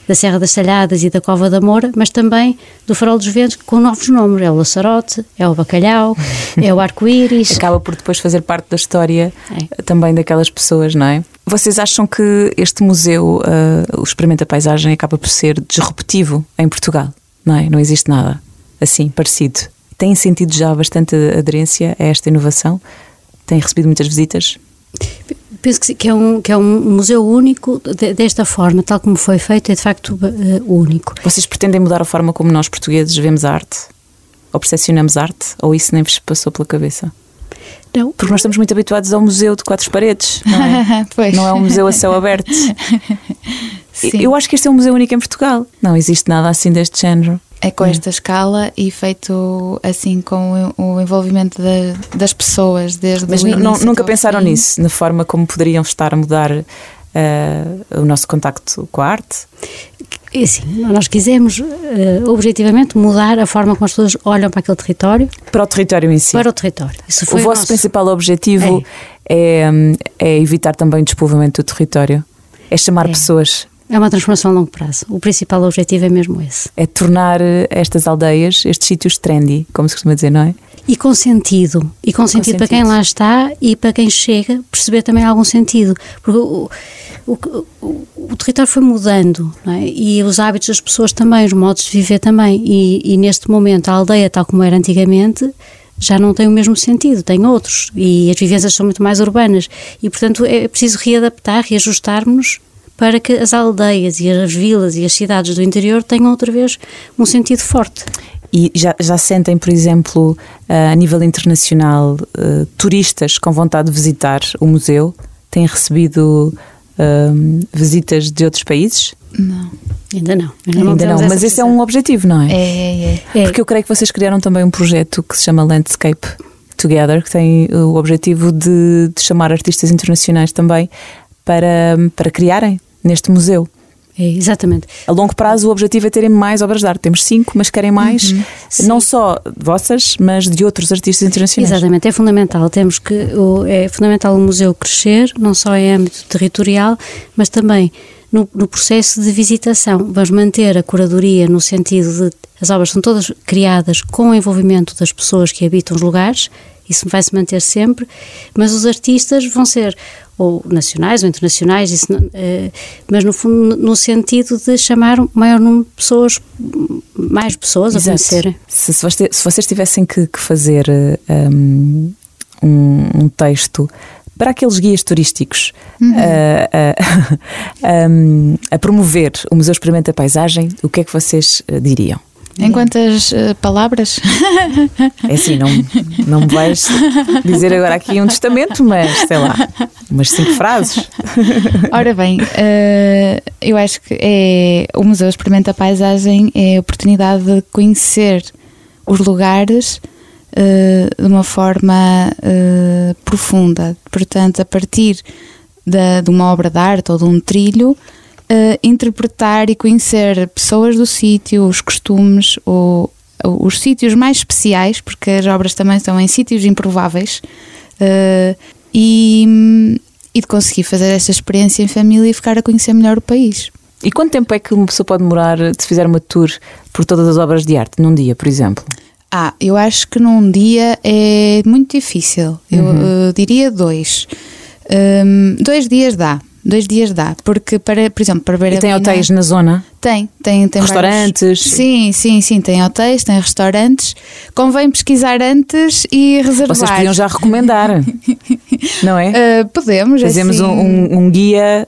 da 0.07 0.15
Serra 0.15 0.39
das 0.39 0.53
Talhadas 0.53 1.03
e 1.03 1.09
da 1.09 1.19
Cova 1.19 1.49
da 1.49 1.59
Moura, 1.59 1.91
mas 1.95 2.09
também 2.09 2.57
do 2.85 2.95
Farol 2.95 3.17
dos 3.17 3.27
Ventos 3.27 3.57
com 3.57 3.79
novos 3.79 4.07
nomes. 4.07 4.41
É 4.41 4.49
o 4.49 4.55
Laçarote, 4.55 5.25
é 5.37 5.47
o 5.47 5.53
Bacalhau, 5.53 6.15
é 6.61 6.73
o 6.73 6.79
Arco-Íris. 6.79 7.57
Acaba 7.57 7.79
por 7.79 7.95
depois 7.95 8.19
fazer 8.19 8.41
parte 8.41 8.67
da 8.69 8.75
história 8.75 9.33
é. 9.51 9.81
também 9.83 10.13
daquelas 10.13 10.49
pessoas, 10.49 10.95
não 10.95 11.05
é? 11.05 11.23
Vocês 11.45 11.79
acham 11.79 12.05
que 12.05 12.53
este 12.57 12.83
museu, 12.83 13.41
uh, 13.41 13.99
o 13.99 14.03
Experimenta 14.03 14.45
Paisagem, 14.45 14.93
acaba 14.93 15.17
por 15.17 15.29
ser 15.29 15.59
disruptivo 15.67 16.45
em 16.57 16.67
Portugal? 16.67 17.13
Não 17.45 17.55
é? 17.55 17.69
Não 17.69 17.79
existe 17.79 18.09
nada 18.09 18.41
assim, 18.79 19.09
parecido. 19.09 19.59
Tem 19.97 20.13
sentido 20.13 20.53
já 20.53 20.73
bastante 20.75 21.15
aderência 21.37 21.95
a 21.99 22.03
esta 22.03 22.29
inovação? 22.29 22.79
Tem 23.45 23.59
recebido 23.59 23.85
muitas 23.85 24.07
visitas? 24.07 24.57
Penso 25.61 25.79
que, 25.79 25.93
que, 25.93 26.07
é 26.07 26.13
um, 26.13 26.41
que 26.41 26.51
é 26.51 26.57
um 26.57 26.81
museu 26.81 27.25
único 27.25 27.81
de, 27.83 28.13
desta 28.13 28.45
forma, 28.45 28.83
tal 28.83 28.99
como 28.99 29.15
foi 29.15 29.39
feito, 29.39 29.71
é 29.71 29.75
de 29.75 29.81
facto 29.81 30.17
uh, 30.21 30.73
único. 30.73 31.13
Vocês 31.23 31.45
pretendem 31.45 31.79
mudar 31.79 32.01
a 32.01 32.05
forma 32.05 32.33
como 32.33 32.51
nós 32.51 32.67
portugueses 32.69 33.15
vemos 33.15 33.45
a 33.45 33.53
arte? 33.53 33.79
Ou 34.53 34.59
percepcionamos 34.59 35.17
arte? 35.17 35.55
Ou 35.61 35.75
isso 35.75 35.93
nem 35.93 36.03
vos 36.03 36.19
passou 36.19 36.51
pela 36.51 36.65
cabeça? 36.65 37.11
Não. 37.95 38.11
Porque 38.11 38.31
nós 38.31 38.41
estamos 38.41 38.57
muito 38.57 38.71
habituados 38.71 39.11
ao 39.11 39.21
museu 39.21 39.55
de 39.55 39.63
quatro 39.63 39.89
paredes, 39.89 40.41
não 40.45 40.63
é? 40.63 41.05
pois. 41.15 41.35
Não 41.35 41.47
é 41.47 41.53
um 41.53 41.61
museu 41.61 41.87
a 41.87 41.91
céu 41.91 42.13
aberto. 42.13 42.51
Sim. 43.91 44.21
Eu 44.21 44.35
acho 44.35 44.47
que 44.47 44.55
este 44.55 44.67
é 44.67 44.71
um 44.71 44.75
museu 44.75 44.93
único 44.93 45.13
em 45.13 45.19
Portugal. 45.19 45.65
Não 45.81 45.97
existe 45.97 46.29
nada 46.29 46.49
assim 46.49 46.71
deste 46.71 47.01
género. 47.01 47.41
É 47.59 47.71
com 47.71 47.85
esta 47.85 48.09
escala 48.09 48.71
e 48.77 48.91
feito 48.91 49.79
assim 49.81 50.21
com 50.21 50.73
o 50.77 51.01
envolvimento 51.01 51.61
de, 51.61 52.17
das 52.17 52.31
pessoas 52.31 52.95
desde 52.95 53.27
Mas 53.27 53.43
o 53.43 53.47
início 53.47 53.85
nunca 53.85 54.03
pensaram 54.03 54.39
fim. 54.39 54.45
nisso, 54.45 54.81
na 54.81 54.89
forma 54.89 55.25
como 55.25 55.47
poderiam 55.47 55.81
estar 55.81 56.13
a 56.13 56.17
mudar 56.17 56.51
uh, 56.51 56.65
o 57.99 58.05
nosso 58.05 58.27
contacto 58.27 58.87
com 58.91 59.01
a 59.01 59.07
arte? 59.07 59.47
É 60.33 60.43
assim, 60.43 60.65
nós 60.85 61.07
quisemos 61.07 61.59
uh, 61.59 62.29
objetivamente 62.29 62.97
mudar 62.97 63.39
a 63.39 63.47
forma 63.47 63.75
como 63.75 63.85
as 63.85 63.91
pessoas 63.91 64.17
olham 64.23 64.49
para 64.51 64.59
aquele 64.59 64.75
território. 64.75 65.29
Para 65.51 65.63
o 65.63 65.67
território 65.67 66.11
em 66.11 66.19
si. 66.19 66.33
Para 66.33 66.49
o 66.49 66.53
território. 66.53 66.99
o 67.07 67.37
vosso 67.37 67.47
nosso... 67.47 67.67
principal 67.67 68.07
objetivo 68.07 68.83
é. 69.27 69.65
É, 70.19 70.27
é. 70.27 70.37
evitar 70.39 70.75
também 70.75 71.01
o 71.01 71.05
despovoamento 71.05 71.63
do 71.63 71.65
território? 71.65 72.23
É 72.69 72.77
chamar 72.77 73.05
é. 73.05 73.09
pessoas 73.09 73.67
é 73.89 73.97
uma 73.97 74.09
transformação 74.09 74.51
a 74.51 74.53
longo 74.53 74.69
prazo. 74.69 75.05
O 75.09 75.19
principal 75.19 75.63
objetivo 75.63 76.05
é 76.05 76.09
mesmo 76.09 76.41
esse. 76.41 76.69
É 76.75 76.85
tornar 76.85 77.41
eh, 77.41 77.67
estas 77.69 78.07
aldeias, 78.07 78.65
estes 78.65 78.87
sítios 78.87 79.17
trendy, 79.17 79.65
como 79.73 79.87
se 79.87 79.95
costuma 79.95 80.13
dizer, 80.13 80.29
não 80.29 80.41
é? 80.41 80.55
E 80.87 80.95
com 80.95 81.13
sentido. 81.13 81.89
E 82.03 82.13
com, 82.13 82.23
com 82.23 82.27
sentido, 82.27 82.57
para 82.57 82.67
quem 82.67 82.83
lá 82.83 83.01
está 83.01 83.51
e 83.61 83.75
para 83.75 83.91
quem 83.91 84.09
chega, 84.09 84.61
perceber 84.71 85.03
também 85.03 85.23
algum 85.23 85.43
sentido. 85.43 85.95
Porque 86.21 86.37
o, 86.37 86.69
o, 87.25 87.37
o, 87.81 88.07
o 88.15 88.35
território 88.37 88.69
foi 88.69 88.81
mudando 88.81 89.53
é? 89.65 89.85
e 89.85 90.23
os 90.23 90.39
hábitos 90.39 90.69
das 90.69 90.81
pessoas 90.81 91.11
também, 91.11 91.45
os 91.45 91.53
modos 91.53 91.83
de 91.85 91.91
viver 91.91 92.19
também. 92.19 92.61
E, 92.65 93.13
e 93.13 93.17
neste 93.17 93.49
momento 93.49 93.89
a 93.89 93.93
aldeia, 93.93 94.29
tal 94.29 94.45
como 94.45 94.63
era 94.63 94.77
antigamente, 94.77 95.49
já 95.99 96.17
não 96.17 96.33
tem 96.33 96.47
o 96.47 96.51
mesmo 96.51 96.75
sentido, 96.75 97.21
tem 97.21 97.45
outros. 97.45 97.91
E 97.95 98.31
as 98.31 98.37
vivências 98.37 98.73
são 98.73 98.85
muito 98.85 99.03
mais 99.03 99.19
urbanas. 99.19 99.69
E, 100.01 100.09
portanto, 100.09 100.45
é 100.45 100.67
preciso 100.67 100.99
readaptar, 100.99 101.65
reajustarmos 101.67 102.59
para 102.97 103.19
que 103.19 103.33
as 103.33 103.53
aldeias 103.53 104.19
e 104.19 104.29
as 104.29 104.51
vilas 104.51 104.95
e 104.95 105.05
as 105.05 105.13
cidades 105.13 105.55
do 105.55 105.61
interior 105.61 106.01
tenham 106.01 106.31
outra 106.31 106.51
vez 106.51 106.79
um 107.17 107.25
sentido 107.25 107.59
forte. 107.59 108.03
E 108.51 108.71
já, 108.73 108.95
já 108.99 109.17
sentem, 109.17 109.57
por 109.57 109.69
exemplo, 109.71 110.37
a 110.67 110.95
nível 110.95 111.21
internacional, 111.21 112.15
uh, 112.15 112.65
turistas 112.77 113.37
com 113.37 113.51
vontade 113.51 113.89
de 113.89 113.93
visitar 113.93 114.39
o 114.59 114.65
museu? 114.65 115.13
Têm 115.51 115.65
recebido 115.65 116.53
uh, 116.97 117.67
visitas 117.73 118.31
de 118.31 118.45
outros 118.45 118.63
países? 118.63 119.13
Não. 119.37 119.69
Ainda 120.13 120.35
não. 120.35 120.51
Ainda 120.65 120.83
não, 120.83 120.91
Ainda 120.91 121.05
não 121.05 121.27
mas 121.27 121.43
esse 121.43 121.59
é 121.59 121.65
um 121.65 121.81
objetivo, 121.81 122.27
não 122.27 122.41
é? 122.41 122.51
É, 122.51 122.55
é, 122.55 123.23
é? 123.35 123.43
Porque 123.43 123.59
eu 123.59 123.65
creio 123.65 123.83
que 123.83 123.93
vocês 123.93 124.09
criaram 124.09 124.39
também 124.39 124.63
um 124.63 124.71
projeto 124.71 125.21
que 125.21 125.37
se 125.37 125.43
chama 125.43 125.63
Landscape 125.63 126.27
Together, 126.77 127.21
que 127.23 127.29
tem 127.29 127.67
o 127.73 127.95
objetivo 127.95 128.51
de, 128.51 129.11
de 129.13 129.21
chamar 129.21 129.51
artistas 129.51 129.91
internacionais 129.91 130.53
também 130.53 130.89
para, 131.43 131.97
para 132.15 132.31
criarem 132.31 132.79
neste 133.07 133.31
museu. 133.31 133.67
É, 134.19 134.27
exatamente. 134.27 134.87
A 135.05 135.11
longo 135.11 135.35
prazo 135.35 135.67
o 135.67 135.71
objetivo 135.71 136.07
é 136.07 136.09
terem 136.09 136.29
mais 136.29 136.63
obras 136.63 136.81
de 136.81 136.87
arte. 136.87 137.01
Temos 137.01 137.23
cinco, 137.23 137.53
mas 137.55 137.69
querem 137.69 137.91
mais, 137.91 138.31
uhum, 138.31 138.43
não 138.87 138.99
só 138.99 139.39
vossas, 139.55 140.17
mas 140.19 140.45
de 140.49 140.65
outros 140.65 140.91
artistas 140.91 141.27
internacionais. 141.27 141.71
Exatamente, 141.71 142.07
é 142.07 142.11
fundamental. 142.11 142.67
Temos 142.69 142.97
que 142.97 143.13
é 143.67 143.87
fundamental 143.87 144.35
o 144.35 144.39
museu 144.39 144.73
crescer, 144.73 145.31
não 145.37 145.53
só 145.53 145.75
em 145.75 145.93
âmbito 145.93 146.25
territorial, 146.25 146.97
mas 147.35 147.47
também 147.47 147.91
no, 148.31 148.49
no, 148.55 148.67
processo 148.67 149.21
de 149.21 149.31
visitação. 149.31 149.99
Vamos 150.11 150.31
manter 150.31 150.75
a 150.77 150.83
curadoria 150.83 151.47
no 151.47 151.61
sentido 151.61 152.29
de 152.29 152.35
as 152.59 152.71
obras 152.71 152.89
são 152.89 153.01
todas 153.01 153.31
criadas 153.45 154.01
com 154.01 154.31
o 154.31 154.33
envolvimento 154.33 154.95
das 154.99 155.11
pessoas 155.11 155.51
que 155.51 155.63
habitam 155.63 155.95
os 155.95 156.01
lugares, 156.01 156.49
isso 156.89 157.07
vai 157.09 157.21
se 157.21 157.33
manter 157.33 157.61
sempre, 157.61 158.07
mas 158.55 158.73
os 158.73 158.85
artistas 158.85 159.45
vão 159.45 159.65
ser 159.65 159.95
ou 160.37 160.63
nacionais 160.67 161.23
ou 161.23 161.29
internacionais, 161.29 161.91
isso, 161.91 162.13
uh, 162.13 162.71
mas 163.11 163.23
no 163.23 163.33
fundo 163.33 163.75
no 163.75 163.95
sentido 163.95 164.57
de 164.57 164.77
chamar 164.77 165.19
um 165.19 165.27
maior 165.33 165.59
número 165.59 165.83
de 165.83 165.89
pessoas, 165.95 166.39
mais 167.15 167.55
pessoas 167.55 167.95
Exato. 167.95 168.09
a 168.09 168.11
conhecerem. 168.11 168.55
Se, 168.67 168.93
se, 168.93 169.01
vocês, 169.01 169.29
se 169.31 169.43
vocês 169.43 169.65
tivessem 169.65 170.05
que, 170.05 170.27
que 170.27 170.39
fazer 170.39 170.85
um, 171.27 172.13
um, 172.61 173.23
um, 173.23 173.29
texto 173.29 173.89
para 174.37 174.51
aqueles 174.51 174.77
guias 174.77 175.01
turísticos 175.01 175.73
uhum. 175.99 176.13
a, 176.15 176.69
a, 176.77 178.05
a, 178.71 178.75
a, 178.75 178.79
promover 178.79 179.31
o 179.49 179.55
Museu 179.55 179.71
Experimenta 179.71 180.13
Paisagem, 180.13 180.69
o 180.83 180.89
que 180.89 181.01
é 181.01 181.03
que 181.03 181.11
vocês 181.11 181.63
eh, 181.67 181.79
diriam? 181.79 182.19
Em 182.59 182.71
quantas 182.71 183.31
uh, 183.31 183.55
palavras? 183.61 184.19
É 185.27 185.33
assim, 185.33 185.57
não, 185.57 185.67
não 186.25 186.41
me 186.41 186.47
vais 186.47 186.87
dizer 187.45 187.73
agora 187.73 187.95
aqui 187.95 188.19
um 188.21 188.27
testamento, 188.27 188.83
mas 188.83 189.27
sei 189.27 189.37
lá, 189.37 189.55
umas 190.09 190.29
cinco 190.29 190.51
frases. 190.53 191.07
Ora 191.91 192.13
bem, 192.13 192.39
uh, 192.41 193.41
eu 193.61 193.77
acho 193.77 194.01
que 194.01 194.17
é, 194.19 194.87
o 194.95 195.03
Museu 195.03 195.29
Experimenta 195.29 195.71
a 195.71 195.73
Paisagem 195.73 196.51
é 196.55 196.77
a 196.77 196.79
oportunidade 196.79 197.43
de 197.43 197.61
conhecer 197.71 198.43
os 199.05 199.19
lugares 199.19 200.01
eh, 200.59 201.07
de 201.17 201.25
uma 201.25 201.43
forma 201.43 202.31
profunda. 203.23 203.95
Portanto, 204.11 204.61
a 204.61 204.65
partir 204.65 205.21
da, 205.85 206.19
de 206.19 206.29
uma 206.29 206.51
obra 206.51 206.69
de 206.69 206.77
arte 206.77 207.11
ou 207.11 207.17
de 207.17 207.23
um 207.23 207.39
trilho, 207.39 207.95
eh, 208.49 208.79
interpretar 208.83 209.69
e 209.69 209.75
conhecer 209.75 210.47
pessoas 210.49 210.95
do 210.95 211.05
sítio, 211.05 211.65
os 211.65 211.81
costumes, 211.81 212.57
o, 212.65 213.09
os 213.43 213.79
sítios 213.79 214.13
mais 214.13 214.37
especiais, 214.37 215.01
porque 215.01 215.31
as 215.31 215.45
obras 215.47 215.73
também 215.73 215.97
estão 215.97 216.19
em 216.19 216.27
sítios 216.27 216.65
improváveis, 216.65 217.41
eh, 217.99 218.55
e, 218.93 219.99
e 220.33 220.41
de 220.41 220.47
conseguir 220.47 220.83
fazer 220.83 221.11
esta 221.11 221.31
experiência 221.31 221.83
em 221.83 221.87
família 221.87 222.29
e 222.29 222.33
ficar 222.33 222.57
a 222.57 222.61
conhecer 222.61 222.93
melhor 222.93 223.17
o 223.17 223.21
país. 223.21 223.69
E 224.03 224.11
quanto 224.11 224.31
tempo 224.31 224.53
é 224.53 224.59
que 224.59 224.73
uma 224.73 224.85
pessoa 224.85 225.05
pode 225.05 225.23
demorar 225.23 225.57
se 225.77 225.87
fizer 225.87 226.05
uma 226.05 226.19
tour 226.19 226.49
por 226.93 227.03
todas 227.03 227.27
as 227.27 227.37
obras 227.37 227.65
de 227.65 227.75
arte, 227.75 228.01
num 228.01 228.13
dia, 228.13 228.35
por 228.35 228.47
exemplo? 228.47 228.83
Ah, 229.31 229.53
eu 229.59 229.75
acho 229.75 230.07
que 230.07 230.19
num 230.19 230.49
dia 230.49 230.97
é 231.03 231.61
muito 231.65 231.97
difícil. 231.97 232.59
Eu 232.71 232.85
eh, 232.89 233.33
diria 233.35 233.69
dois. 233.69 234.27
Hum, 234.89 235.57
dois 235.59 235.87
dias 235.87 236.15
dá. 236.15 236.39
Dois 236.67 236.85
dias 236.85 237.13
dá. 237.13 237.33
Porque, 237.45 237.79
para, 237.79 238.09
por 238.09 238.21
exemplo, 238.21 238.41
para 238.41 238.57
ver 238.57 238.73
E 238.73 238.77
tem 238.79 238.93
hotéis 238.93 239.29
na 239.29 239.41
zona? 239.41 239.85
Tem, 240.01 240.27
tem, 240.43 240.67
tem 240.67 240.81
Restaurantes? 240.81 241.39
vários- 241.41 241.63
Sim, 241.63 242.11
sim, 242.11 242.41
sim. 242.41 242.59
Tem 242.59 242.83
hotéis, 242.83 243.23
tem 243.23 243.39
restaurantes. 243.39 244.13
Convém 244.53 244.91
pesquisar 244.91 245.41
antes 245.41 246.05
e 246.11 246.41
reservar. 246.43 246.75
Vocês 246.75 246.91
podiam 246.91 247.13
já 247.13 247.27
recomendar, 247.27 248.03
não 249.01 249.17
é? 249.17 249.29
Ah, 249.61 249.65
podemos, 249.73 250.21
Fazemos 250.21 250.59
assim, 250.59 250.69
um, 250.69 251.19
um- 251.19 251.29
guia 251.31 251.87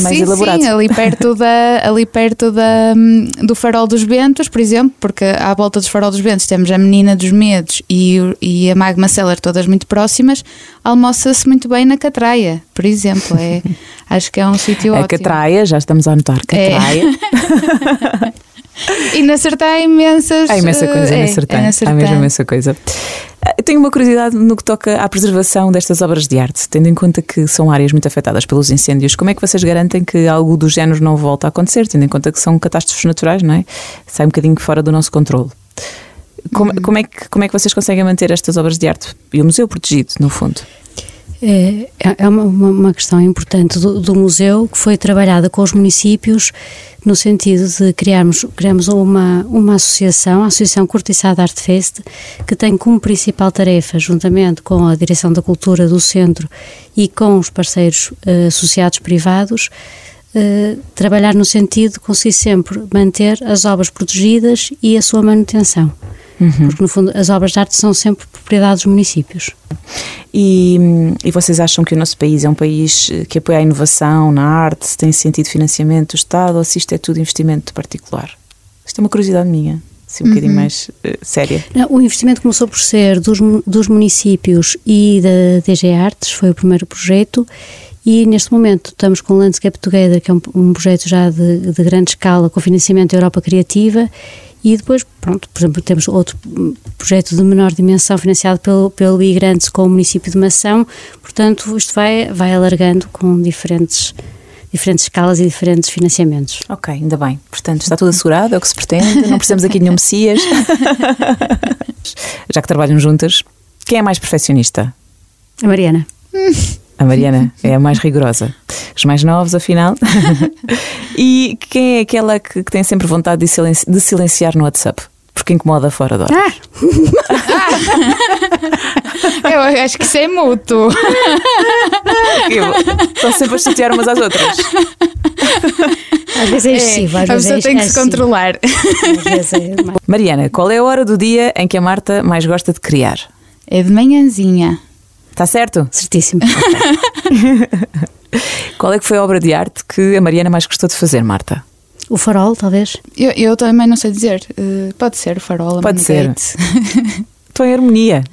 mais 0.00 0.16
sim, 0.16 0.22
elaborado. 0.22 0.62
Sim, 0.62 0.68
ali 0.68 0.88
perto, 0.88 1.34
da, 1.34 1.80
ali 1.84 2.06
perto 2.06 2.50
da, 2.50 2.94
hum, 2.96 3.28
do 3.42 3.54
Farol 3.54 3.86
dos 3.86 4.02
Ventos, 4.02 4.48
por 4.48 4.60
exemplo, 4.60 4.94
porque 5.00 5.24
à 5.24 5.54
volta 5.54 5.80
dos 5.80 5.88
Farol 5.88 6.10
dos 6.10 6.20
Ventos 6.20 6.46
temos 6.46 6.70
a 6.70 6.78
Menina 6.78 7.14
dos 7.14 7.30
Medos 7.32 7.82
e, 7.88 8.18
e 8.40 8.70
a 8.70 8.74
Magma 8.74 9.08
Cellar, 9.08 9.38
todas 9.40 9.66
muito 9.66 9.86
próximas. 9.86 10.44
Almoça-se 10.82 11.46
muito 11.46 11.68
bem 11.68 11.84
na 11.84 11.96
Catraia, 11.96 12.62
por 12.74 12.84
exemplo. 12.84 13.36
É, 13.38 13.62
acho 14.08 14.30
que 14.32 14.40
é 14.40 14.48
um 14.48 14.54
sítio 14.54 14.94
A 14.94 15.00
ótimo. 15.00 15.08
Catraia, 15.08 15.66
já 15.66 15.78
estamos 15.78 16.06
a 16.08 16.12
anotar, 16.12 16.40
É. 16.52 16.78
E 19.14 19.38
Sertã 19.38 19.66
há 19.66 19.80
imensas. 19.80 20.50
Há 20.50 20.58
imensa 20.58 20.86
coisa 20.86 21.14
eh, 21.14 21.18
na 21.18 21.24
é, 21.24 21.26
Sertã. 21.26 21.56
é 21.56 21.88
Há 21.88 21.92
mesmo 21.94 22.16
imensa 22.16 22.44
coisa. 22.44 22.76
Ah, 23.42 23.54
tenho 23.62 23.80
uma 23.80 23.90
curiosidade 23.90 24.36
no 24.36 24.56
que 24.56 24.64
toca 24.64 24.96
à 24.96 25.08
preservação 25.08 25.70
destas 25.72 26.02
obras 26.02 26.26
de 26.26 26.38
arte, 26.38 26.68
tendo 26.68 26.88
em 26.88 26.94
conta 26.94 27.22
que 27.22 27.46
são 27.46 27.70
áreas 27.70 27.92
muito 27.92 28.06
afetadas 28.06 28.44
pelos 28.46 28.70
incêndios. 28.70 29.14
Como 29.16 29.30
é 29.30 29.34
que 29.34 29.40
vocês 29.40 29.62
garantem 29.62 30.04
que 30.04 30.26
algo 30.26 30.56
do 30.56 30.68
género 30.68 31.02
não 31.02 31.16
volta 31.16 31.46
a 31.46 31.48
acontecer, 31.48 31.86
tendo 31.86 32.04
em 32.04 32.08
conta 32.08 32.30
que 32.32 32.40
são 32.40 32.58
catástrofes 32.58 33.04
naturais, 33.04 33.42
não 33.42 33.54
é? 33.54 33.64
Sai 34.06 34.26
um 34.26 34.28
bocadinho 34.28 34.56
fora 34.60 34.82
do 34.82 34.92
nosso 34.92 35.10
controle. 35.10 35.50
Como, 36.54 36.70
Uhum. 36.72 36.82
como 36.82 36.98
é 36.98 37.02
que, 37.02 37.28
como 37.28 37.44
é 37.44 37.48
que 37.48 37.52
vocês 37.52 37.74
conseguem 37.74 38.04
manter 38.04 38.30
estas 38.30 38.56
obras 38.56 38.78
de 38.78 38.88
arte 38.88 39.14
e 39.32 39.42
o 39.42 39.44
museu 39.44 39.66
protegido, 39.68 40.14
no 40.20 40.28
fundo? 40.30 40.60
É, 41.40 41.88
é 42.18 42.28
uma, 42.28 42.42
uma- 42.42 42.92
questão 42.92 43.20
importante 43.20 43.78
do, 43.78 44.00
do 44.00 44.12
museu 44.14 44.66
que 44.66 44.76
foi 44.76 44.96
trabalhada 44.96 45.48
com 45.48 45.62
os 45.62 45.72
municípios 45.72 46.50
no 47.04 47.14
sentido 47.14 47.68
de 47.68 47.92
criarmos, 47.92 48.44
criarmos 48.56 48.88
uma, 48.88 49.46
uma 49.48 49.76
associação, 49.76 50.42
a 50.42 50.46
Associação 50.46 50.84
Cortiçada 50.84 51.40
Arte 51.40 51.62
Fest, 51.62 52.00
que 52.44 52.56
tem 52.56 52.76
como 52.76 52.98
principal 52.98 53.52
tarefa, 53.52 54.00
juntamente 54.00 54.62
com 54.62 54.84
a 54.88 54.96
Direção 54.96 55.32
da 55.32 55.40
Cultura 55.40 55.86
do 55.86 56.00
Centro 56.00 56.48
e 56.96 57.06
com 57.06 57.38
os 57.38 57.50
parceiros 57.50 58.12
eh, 58.26 58.48
associados 58.48 58.98
privados, 58.98 59.70
eh, 60.34 60.76
trabalhar 60.96 61.36
no 61.36 61.44
sentido 61.44 61.92
de 61.92 62.00
conseguir 62.00 62.32
sempre 62.32 62.82
manter 62.92 63.38
as 63.44 63.64
obras 63.64 63.90
protegidas 63.90 64.70
e 64.82 64.96
a 64.96 65.02
sua 65.02 65.22
manutenção. 65.22 65.92
Porque, 66.38 66.82
no 66.82 66.88
fundo, 66.88 67.10
as 67.14 67.28
obras 67.30 67.52
de 67.52 67.58
arte 67.58 67.76
são 67.76 67.92
sempre 67.92 68.26
propriedade 68.26 68.76
dos 68.76 68.86
municípios. 68.86 69.50
E, 70.32 70.78
e 71.24 71.30
vocês 71.30 71.58
acham 71.58 71.84
que 71.84 71.94
o 71.94 71.98
nosso 71.98 72.16
país 72.16 72.44
é 72.44 72.48
um 72.48 72.54
país 72.54 73.10
eh, 73.10 73.24
que 73.24 73.38
apoia 73.38 73.58
a 73.58 73.62
inovação 73.62 74.30
na 74.30 74.44
arte, 74.44 74.86
se 74.86 74.96
tem 74.96 75.10
sentido 75.10 75.48
financiamento 75.48 76.10
do 76.10 76.16
Estado 76.16 76.56
ou 76.56 76.64
se 76.64 76.78
isto 76.78 76.94
é 76.94 76.98
tudo 76.98 77.18
investimento 77.18 77.72
particular? 77.72 78.30
Isto 78.86 79.00
é 79.00 79.02
uma 79.02 79.08
curiosidade 79.08 79.48
minha, 79.48 79.82
assim 80.06 80.24
um 80.24 80.28
bocadinho 80.28 80.54
mais 80.54 80.90
eh, 81.02 81.18
séria. 81.22 81.64
Não, 81.74 81.86
O 81.90 82.00
investimento 82.00 82.42
começou 82.42 82.68
por 82.68 82.78
ser 82.78 83.20
dos, 83.20 83.38
dos 83.66 83.88
municípios 83.88 84.76
e 84.86 85.20
da 85.22 85.66
DG 85.66 85.92
Artes, 85.92 86.30
foi 86.30 86.50
o 86.50 86.54
primeiro 86.54 86.86
projeto, 86.86 87.46
e 88.04 88.26
neste 88.26 88.52
momento 88.52 88.88
estamos 88.88 89.20
com 89.20 89.34
o 89.34 89.38
Landscape 89.38 89.78
Together, 89.78 90.20
que 90.20 90.30
é 90.30 90.34
um, 90.34 90.40
um 90.54 90.72
projeto 90.72 91.08
já 91.08 91.30
de, 91.30 91.72
de 91.72 91.84
grande 91.84 92.12
escala, 92.12 92.48
com 92.48 92.60
financiamento 92.60 93.10
da 93.10 93.18
Europa 93.18 93.40
Criativa, 93.40 94.08
e 94.62 94.76
depois, 94.76 95.04
pronto, 95.20 95.48
por 95.48 95.60
exemplo, 95.60 95.82
temos 95.82 96.08
outro 96.08 96.36
projeto 96.96 97.36
de 97.36 97.42
menor 97.42 97.72
dimensão 97.72 98.16
financiado 98.18 98.60
pelo, 98.60 98.90
pelo 98.90 99.22
iGrantes 99.22 99.68
com 99.68 99.84
o 99.84 99.88
município 99.88 100.30
de 100.30 100.38
Mação, 100.38 100.86
portanto 101.20 101.76
isto 101.76 101.94
vai, 101.94 102.30
vai 102.32 102.54
alargando 102.54 103.08
com 103.12 103.40
diferentes, 103.40 104.14
diferentes 104.72 105.04
escalas 105.04 105.40
e 105.40 105.44
diferentes 105.44 105.90
financiamentos. 105.90 106.60
Ok, 106.68 106.94
ainda 106.94 107.16
bem. 107.16 107.40
Portanto, 107.50 107.82
está 107.82 107.96
tudo 107.96 108.08
assegurado, 108.08 108.54
é 108.54 108.58
o 108.58 108.60
que 108.60 108.68
se 108.68 108.74
pretende, 108.74 109.28
não 109.28 109.38
precisamos 109.38 109.64
aqui 109.64 109.74
de 109.74 109.84
nenhum 109.84 109.94
Messias. 109.94 110.40
Já 112.52 112.62
que 112.62 112.68
trabalham 112.68 112.98
juntas, 112.98 113.42
quem 113.84 113.98
é 113.98 114.02
mais 114.02 114.18
perfeccionista? 114.18 114.94
A 115.62 115.66
Mariana. 115.66 116.06
A 116.98 117.04
Mariana 117.04 117.52
é 117.62 117.74
a 117.74 117.80
mais 117.80 117.98
rigorosa. 117.98 118.54
Os 118.96 119.04
mais 119.04 119.22
novos, 119.22 119.54
afinal. 119.54 119.94
e 121.16 121.56
quem 121.70 121.98
é 121.98 122.00
aquela 122.00 122.40
que, 122.40 122.64
que 122.64 122.70
tem 122.72 122.82
sempre 122.82 123.06
vontade 123.06 123.40
de, 123.40 123.46
silenci- 123.48 123.88
de 123.88 124.00
silenciar 124.00 124.56
no 124.56 124.64
WhatsApp? 124.64 125.02
Porque 125.32 125.52
incomoda 125.52 125.88
fora 125.90 126.18
da 126.18 126.24
hora. 126.24 126.34
Ah! 126.34 126.52
Eu 129.52 129.60
acho 129.84 129.98
que 129.98 130.04
isso 130.04 130.18
é 130.18 130.26
mútuo. 130.28 130.88
Estão 133.14 133.32
sempre 133.32 133.54
a 133.54 133.58
chatear 133.58 133.92
umas 133.92 134.08
às 134.08 134.18
outras. 134.18 134.58
Às 136.42 136.48
vezes 136.50 136.66
é 136.66 136.72
excessivo, 136.76 137.18
às 137.18 137.30
a 137.30 137.34
vezes 137.34 137.50
é 137.50 137.54
pessoa 137.56 137.62
tem 137.62 137.76
que 137.78 137.84
se 137.88 137.94
controlar. 138.00 138.58
Às 138.62 139.24
vezes 139.24 139.52
é 139.52 139.74
Mariana, 140.06 140.48
qual 140.50 140.70
é 140.70 140.78
a 140.78 140.82
hora 140.82 141.04
do 141.04 141.16
dia 141.16 141.52
em 141.56 141.66
que 141.68 141.76
a 141.76 141.80
Marta 141.80 142.22
mais 142.22 142.44
gosta 142.46 142.72
de 142.72 142.80
criar? 142.80 143.18
É 143.66 143.82
de 143.82 143.90
manhãzinha. 143.92 144.78
Está 145.38 145.46
certo? 145.46 145.88
Certíssimo. 145.92 146.40
Qual 148.76 148.92
é 148.92 148.98
que 148.98 149.04
foi 149.04 149.18
a 149.18 149.22
obra 149.22 149.38
de 149.38 149.54
arte 149.54 149.84
que 149.84 150.16
a 150.16 150.20
Mariana 150.20 150.50
mais 150.50 150.66
gostou 150.66 150.88
de 150.88 150.96
fazer, 150.96 151.22
Marta? 151.22 151.64
O 152.10 152.18
farol, 152.18 152.56
talvez. 152.56 152.96
Eu, 153.16 153.30
eu 153.36 153.56
também 153.56 153.86
não 153.86 153.96
sei 153.96 154.10
dizer. 154.10 154.44
Eh, 154.56 154.92
pode 154.98 155.16
ser 155.16 155.36
o 155.36 155.40
farol. 155.40 155.78
a 155.78 155.80
Pode 155.80 156.00
ser. 156.00 156.32
Estou 156.34 157.64
em 157.64 157.72
harmonia. 157.72 158.24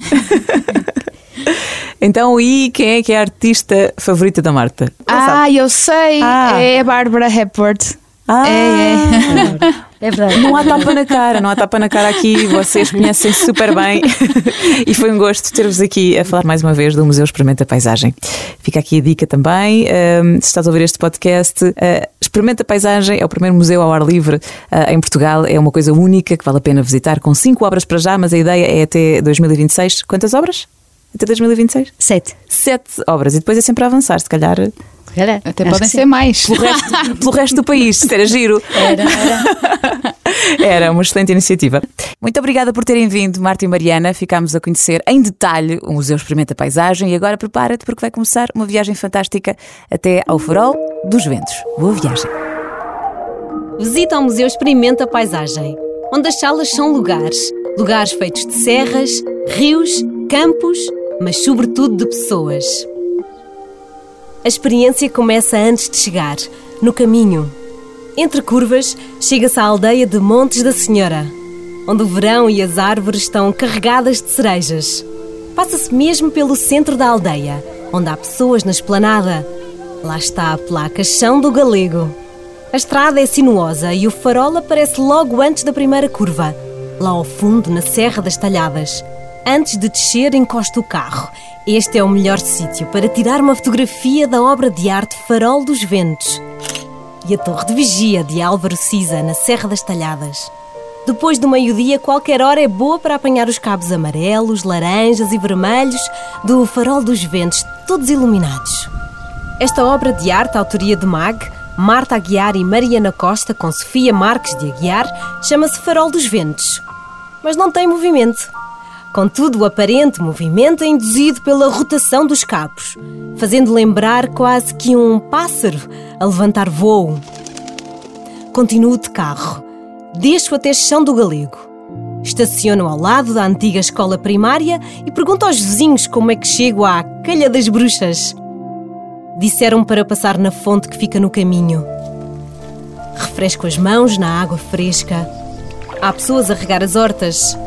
então, 2.01 2.41
e 2.41 2.71
quem 2.71 2.95
é 2.95 3.03
que 3.03 3.13
é 3.13 3.19
a 3.19 3.21
artista 3.21 3.93
favorita 3.99 4.41
da 4.41 4.51
Marta? 4.51 4.91
Não 5.07 5.15
sabe? 5.15 5.31
Ah, 5.31 5.51
eu 5.51 5.69
sei. 5.69 6.23
Ah. 6.23 6.59
É 6.59 6.79
a 6.79 6.83
Bárbara 6.83 7.31
Hepworth. 7.31 7.99
Ah, 8.27 8.49
É, 8.49 8.95
É 8.95 9.94
verdade. 10.11 10.39
Não 10.39 10.55
há 10.55 10.63
tapa 10.63 10.93
na 10.93 11.05
cara, 11.05 11.41
não 11.41 11.49
há 11.49 11.55
tapa 11.55 11.79
na 11.79 11.89
cara 11.89 12.09
aqui, 12.09 12.45
vocês 12.47 12.91
conhecem 12.91 13.33
super 13.33 13.73
bem 13.73 14.01
e 14.85 14.93
foi 14.93 15.11
um 15.11 15.17
gosto 15.17 15.51
ter-vos 15.51 15.81
aqui 15.81 16.17
a 16.17 16.25
falar 16.25 16.43
mais 16.43 16.61
uma 16.63 16.73
vez 16.73 16.95
do 16.95 17.05
Museu 17.05 17.23
Experimenta 17.23 17.65
Paisagem. 17.65 18.13
Fica 18.59 18.79
aqui 18.79 18.99
a 18.99 19.01
dica 19.01 19.27
também, 19.27 19.87
ahm, 19.87 20.39
se 20.39 20.47
estás 20.47 20.67
a 20.67 20.69
ouvir 20.69 20.83
este 20.83 20.97
podcast, 20.97 21.65
ah, 21.65 22.09
Experimenta 22.21 22.63
Paisagem 22.63 23.19
é 23.19 23.25
o 23.25 23.29
primeiro 23.29 23.55
museu 23.55 23.81
ao 23.81 23.93
ar 23.93 24.01
livre 24.01 24.39
ah, 24.71 24.91
em 24.91 24.99
Portugal, 24.99 25.45
é 25.45 25.59
uma 25.59 25.71
coisa 25.71 25.93
única 25.93 26.35
que 26.35 26.43
vale 26.43 26.57
a 26.57 26.61
pena 26.61 26.81
visitar, 26.81 27.19
com 27.19 27.33
cinco 27.33 27.65
obras 27.65 27.85
para 27.85 27.97
já, 27.97 28.17
mas 28.17 28.33
a 28.33 28.37
ideia 28.37 28.65
é 28.65 28.83
até 28.83 29.21
2026. 29.21 30.03
Quantas 30.03 30.33
obras? 30.33 30.67
Até 31.15 31.25
2026? 31.27 31.93
Sete. 31.97 32.35
Sete 32.49 33.01
obras 33.07 33.35
e 33.35 33.39
depois 33.39 33.57
é 33.57 33.61
sempre 33.61 33.83
a 33.83 33.87
avançar, 33.87 34.19
se 34.19 34.27
calhar 34.27 34.57
Calhar. 35.15 35.41
Até 35.43 35.63
Acho 35.63 35.71
podem 35.71 35.87
ser 35.87 36.01
sim. 36.01 36.05
mais. 36.05 36.45
pelo 36.45 36.61
resto, 36.61 37.15
pelo 37.19 37.31
resto 37.31 37.55
do 37.55 37.63
país, 37.63 37.97
se 37.97 38.13
era 38.13 38.25
giro. 38.25 38.61
Era, 38.73 39.03
era. 39.03 40.15
Era 40.59 40.91
uma 40.91 41.01
excelente 41.01 41.31
iniciativa. 41.31 41.81
Muito 42.21 42.37
obrigada 42.39 42.71
por 42.73 42.83
terem 42.83 43.07
vindo, 43.07 43.41
Marta 43.41 43.65
e 43.65 43.67
Mariana. 43.67 44.13
Ficámos 44.13 44.55
a 44.55 44.59
conhecer 44.59 45.01
em 45.07 45.21
detalhe 45.21 45.79
o 45.81 45.93
Museu 45.93 46.15
Experimenta 46.15 46.53
Paisagem 46.53 47.11
e 47.11 47.15
agora 47.15 47.37
prepara-te 47.37 47.85
porque 47.85 48.01
vai 48.01 48.11
começar 48.11 48.49
uma 48.53 48.65
viagem 48.65 48.93
fantástica 48.93 49.55
até 49.89 50.23
ao 50.27 50.37
Farol 50.37 50.75
dos 51.05 51.25
Ventos. 51.25 51.53
Boa 51.77 51.93
viagem. 51.93 52.29
Visita 53.79 54.15
ao 54.15 54.23
Museu 54.23 54.47
Experimenta 54.47 55.07
Paisagem, 55.07 55.75
onde 56.13 56.27
as 56.27 56.39
salas 56.39 56.69
são 56.69 56.91
lugares. 56.91 57.51
Lugares 57.77 58.11
feitos 58.11 58.45
de 58.45 58.53
serras, 58.53 59.11
rios, 59.47 60.03
campos, 60.29 60.77
mas 61.21 61.43
sobretudo 61.43 61.97
de 61.97 62.05
pessoas. 62.05 62.65
A 64.45 64.47
experiência 64.47 65.09
começa 65.09 65.57
antes 65.57 65.89
de 65.89 65.97
chegar, 65.97 66.35
no 66.79 66.93
caminho. 66.93 67.51
Entre 68.15 68.43
curvas, 68.43 68.95
chega-se 69.19 69.59
à 69.59 69.63
aldeia 69.63 70.05
de 70.05 70.19
Montes 70.19 70.61
da 70.61 70.71
Senhora, 70.71 71.25
onde 71.87 72.03
o 72.03 72.05
verão 72.05 72.47
e 72.47 72.61
as 72.61 72.77
árvores 72.77 73.23
estão 73.23 73.51
carregadas 73.51 74.21
de 74.21 74.29
cerejas. 74.29 75.03
Passa-se 75.55 75.91
mesmo 75.91 76.29
pelo 76.29 76.55
centro 76.55 76.95
da 76.95 77.07
aldeia, 77.07 77.65
onde 77.91 78.07
há 78.07 78.15
pessoas 78.15 78.63
na 78.63 78.69
esplanada. 78.69 79.43
Lá 80.03 80.19
está 80.19 80.53
a 80.53 80.59
placa 80.59 81.03
Chão 81.03 81.41
do 81.41 81.51
Galego. 81.51 82.07
A 82.71 82.77
estrada 82.77 83.19
é 83.19 83.25
sinuosa 83.25 83.95
e 83.95 84.05
o 84.05 84.11
farol 84.11 84.55
aparece 84.57 85.01
logo 85.01 85.41
antes 85.41 85.63
da 85.63 85.73
primeira 85.73 86.07
curva, 86.07 86.55
lá 86.99 87.09
ao 87.09 87.23
fundo, 87.23 87.71
na 87.71 87.81
Serra 87.81 88.21
das 88.21 88.37
Talhadas. 88.37 89.03
Antes 89.47 89.77
de 89.77 89.89
descer, 89.89 90.33
encosta 90.33 90.79
o 90.79 90.83
carro. 90.83 91.29
Este 91.67 91.99
é 91.99 92.03
o 92.03 92.09
melhor 92.09 92.39
sítio 92.39 92.87
para 92.87 93.07
tirar 93.07 93.39
uma 93.39 93.53
fotografia 93.53 94.27
da 94.27 94.41
obra 94.41 94.71
de 94.71 94.89
arte 94.89 95.15
Farol 95.27 95.63
dos 95.63 95.83
Ventos 95.83 96.41
e 97.29 97.35
a 97.35 97.37
Torre 97.37 97.67
de 97.67 97.75
Vigia 97.75 98.23
de 98.23 98.41
Álvaro 98.41 98.75
Siza, 98.75 99.21
na 99.21 99.35
Serra 99.35 99.69
das 99.69 99.83
Talhadas. 99.83 100.51
Depois 101.05 101.37
do 101.37 101.47
meio-dia, 101.47 101.99
qualquer 101.99 102.41
hora 102.41 102.59
é 102.59 102.67
boa 102.67 102.97
para 102.97 103.15
apanhar 103.15 103.47
os 103.47 103.59
cabos 103.59 103.91
amarelos, 103.91 104.63
laranjas 104.63 105.31
e 105.31 105.37
vermelhos 105.37 106.01
do 106.43 106.65
Farol 106.65 107.03
dos 107.03 107.23
Ventos, 107.23 107.63
todos 107.87 108.09
iluminados. 108.09 108.89
Esta 109.59 109.85
obra 109.85 110.11
de 110.11 110.31
arte, 110.31 110.57
autoria 110.57 110.95
de 110.95 111.05
Mag, 111.05 111.37
Marta 111.77 112.15
Aguiar 112.15 112.55
e 112.55 112.63
Mariana 112.63 113.11
Costa, 113.11 113.53
com 113.53 113.71
Sofia 113.71 114.11
Marques 114.11 114.57
de 114.57 114.71
Aguiar, 114.71 115.07
chama-se 115.43 115.79
Farol 115.81 116.09
dos 116.09 116.25
Ventos. 116.25 116.81
Mas 117.43 117.55
não 117.55 117.71
tem 117.71 117.85
movimento. 117.85 118.54
Contudo, 119.15 119.59
o 119.59 119.63
aparente 119.63 120.21
movimento 120.21 120.83
é 120.83 120.87
induzido 120.87 121.41
pela 121.41 121.69
rotação 121.69 122.27
dos 122.27 122.43
cabos, 122.43 122.97
fazendo 123.37 123.71
lembrar 123.71 124.27
quase 124.27 124.75
que 124.75 124.93
um 124.93 125.21
pássaro 125.21 125.79
a 126.19 126.25
levantar 126.25 126.69
voo. 126.69 127.17
Continuo 128.51 128.97
de 128.97 129.09
carro. 129.09 129.63
Desço 130.19 130.53
até 130.53 130.73
Chão 130.73 131.01
do 131.01 131.13
Galego. 131.13 131.57
Estaciono 132.23 132.85
ao 132.89 132.99
lado 132.99 133.33
da 133.33 133.45
antiga 133.45 133.79
escola 133.79 134.17
primária 134.17 134.81
e 135.05 135.11
pergunto 135.11 135.45
aos 135.45 135.61
vizinhos 135.61 136.07
como 136.07 136.31
é 136.31 136.35
que 136.35 136.45
chego 136.45 136.83
à 136.83 137.01
Calha 137.23 137.49
das 137.49 137.69
Bruxas. 137.69 138.35
Disseram 139.39 139.85
para 139.85 140.03
passar 140.03 140.37
na 140.37 140.51
fonte 140.51 140.89
que 140.89 140.97
fica 140.97 141.21
no 141.21 141.29
caminho. 141.29 141.85
Refresco 143.15 143.65
as 143.65 143.77
mãos 143.77 144.17
na 144.17 144.41
água 144.41 144.57
fresca. 144.57 145.25
Há 146.01 146.11
pessoas 146.11 146.51
a 146.51 146.53
regar 146.53 146.83
as 146.83 146.97
hortas. 146.97 147.57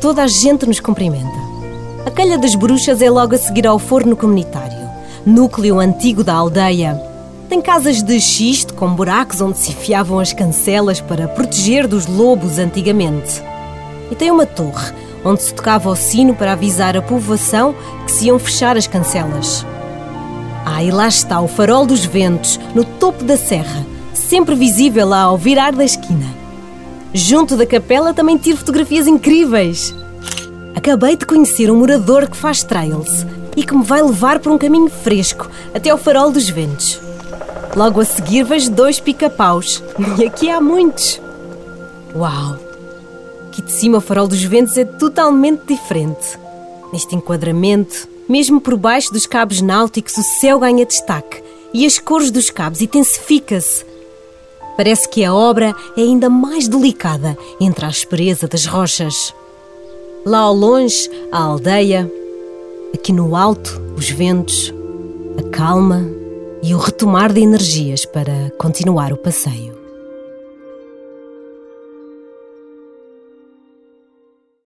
Toda 0.00 0.22
a 0.22 0.26
gente 0.26 0.66
nos 0.66 0.78
cumprimenta. 0.78 1.46
A 2.04 2.10
Calha 2.10 2.38
das 2.38 2.54
Bruxas 2.54 3.00
é 3.00 3.10
logo 3.10 3.34
a 3.34 3.38
seguir 3.38 3.66
ao 3.66 3.78
forno 3.78 4.14
comunitário, 4.14 4.78
núcleo 5.24 5.80
antigo 5.80 6.22
da 6.22 6.34
aldeia. 6.34 7.00
Tem 7.48 7.62
casas 7.62 8.02
de 8.02 8.20
xisto 8.20 8.74
com 8.74 8.94
buracos 8.94 9.40
onde 9.40 9.58
se 9.58 9.70
enfiavam 9.70 10.18
as 10.18 10.32
cancelas 10.32 11.00
para 11.00 11.26
proteger 11.26 11.86
dos 11.86 12.06
lobos 12.06 12.58
antigamente. 12.58 13.42
E 14.10 14.14
tem 14.14 14.30
uma 14.30 14.46
torre 14.46 14.92
onde 15.24 15.42
se 15.42 15.54
tocava 15.54 15.88
o 15.88 15.96
sino 15.96 16.34
para 16.34 16.52
avisar 16.52 16.96
a 16.96 17.02
povoação 17.02 17.74
que 18.04 18.12
se 18.12 18.26
iam 18.26 18.38
fechar 18.38 18.76
as 18.76 18.86
cancelas. 18.86 19.66
Ah, 20.64 20.84
e 20.84 20.90
lá 20.90 21.08
está 21.08 21.40
o 21.40 21.48
farol 21.48 21.86
dos 21.86 22.04
ventos, 22.04 22.60
no 22.74 22.84
topo 22.84 23.24
da 23.24 23.36
serra, 23.36 23.84
sempre 24.12 24.54
visível 24.54 25.08
lá 25.08 25.22
ao 25.22 25.38
virar 25.38 25.72
da 25.72 25.84
esquina. 25.84 26.45
Junto 27.16 27.56
da 27.56 27.64
capela 27.64 28.12
também 28.12 28.36
tiro 28.36 28.58
fotografias 28.58 29.06
incríveis. 29.06 29.94
Acabei 30.74 31.16
de 31.16 31.24
conhecer 31.24 31.70
um 31.70 31.76
morador 31.76 32.28
que 32.28 32.36
faz 32.36 32.62
trails 32.62 33.24
e 33.56 33.64
que 33.64 33.74
me 33.74 33.82
vai 33.82 34.02
levar 34.02 34.38
por 34.38 34.52
um 34.52 34.58
caminho 34.58 34.90
fresco 34.90 35.48
até 35.74 35.88
ao 35.88 35.96
farol 35.96 36.30
dos 36.30 36.50
ventos. 36.50 37.00
Logo 37.74 38.02
a 38.02 38.04
seguir 38.04 38.44
vejo 38.44 38.70
dois 38.70 39.00
pica-paus. 39.00 39.82
E 40.20 40.26
aqui 40.26 40.50
há 40.50 40.60
muitos. 40.60 41.18
Uau! 42.14 42.58
Aqui 43.48 43.62
de 43.62 43.72
cima 43.72 43.96
o 43.96 44.02
farol 44.02 44.28
dos 44.28 44.44
ventos 44.44 44.76
é 44.76 44.84
totalmente 44.84 45.62
diferente. 45.66 46.38
Neste 46.92 47.16
enquadramento, 47.16 48.06
mesmo 48.28 48.60
por 48.60 48.76
baixo 48.76 49.10
dos 49.10 49.26
cabos 49.26 49.62
náuticos, 49.62 50.18
o 50.18 50.22
céu 50.22 50.58
ganha 50.58 50.84
destaque 50.84 51.42
e 51.72 51.86
as 51.86 51.98
cores 51.98 52.30
dos 52.30 52.50
cabos 52.50 52.82
intensifica-se. 52.82 53.86
Parece 54.76 55.08
que 55.08 55.24
a 55.24 55.32
obra 55.32 55.74
é 55.96 56.02
ainda 56.02 56.28
mais 56.28 56.68
delicada 56.68 57.36
entre 57.60 57.84
a 57.84 57.88
aspereza 57.88 58.46
das 58.46 58.66
rochas. 58.66 59.34
Lá 60.24 60.40
ao 60.40 60.54
longe, 60.54 61.08
a 61.32 61.38
aldeia. 61.38 62.10
Aqui 62.92 63.12
no 63.12 63.34
alto, 63.34 63.80
os 63.96 64.10
ventos, 64.10 64.72
a 65.38 65.50
calma 65.50 66.04
e 66.62 66.74
o 66.74 66.78
retomar 66.78 67.32
de 67.32 67.40
energias 67.40 68.04
para 68.04 68.50
continuar 68.58 69.12
o 69.12 69.16
passeio. 69.16 69.85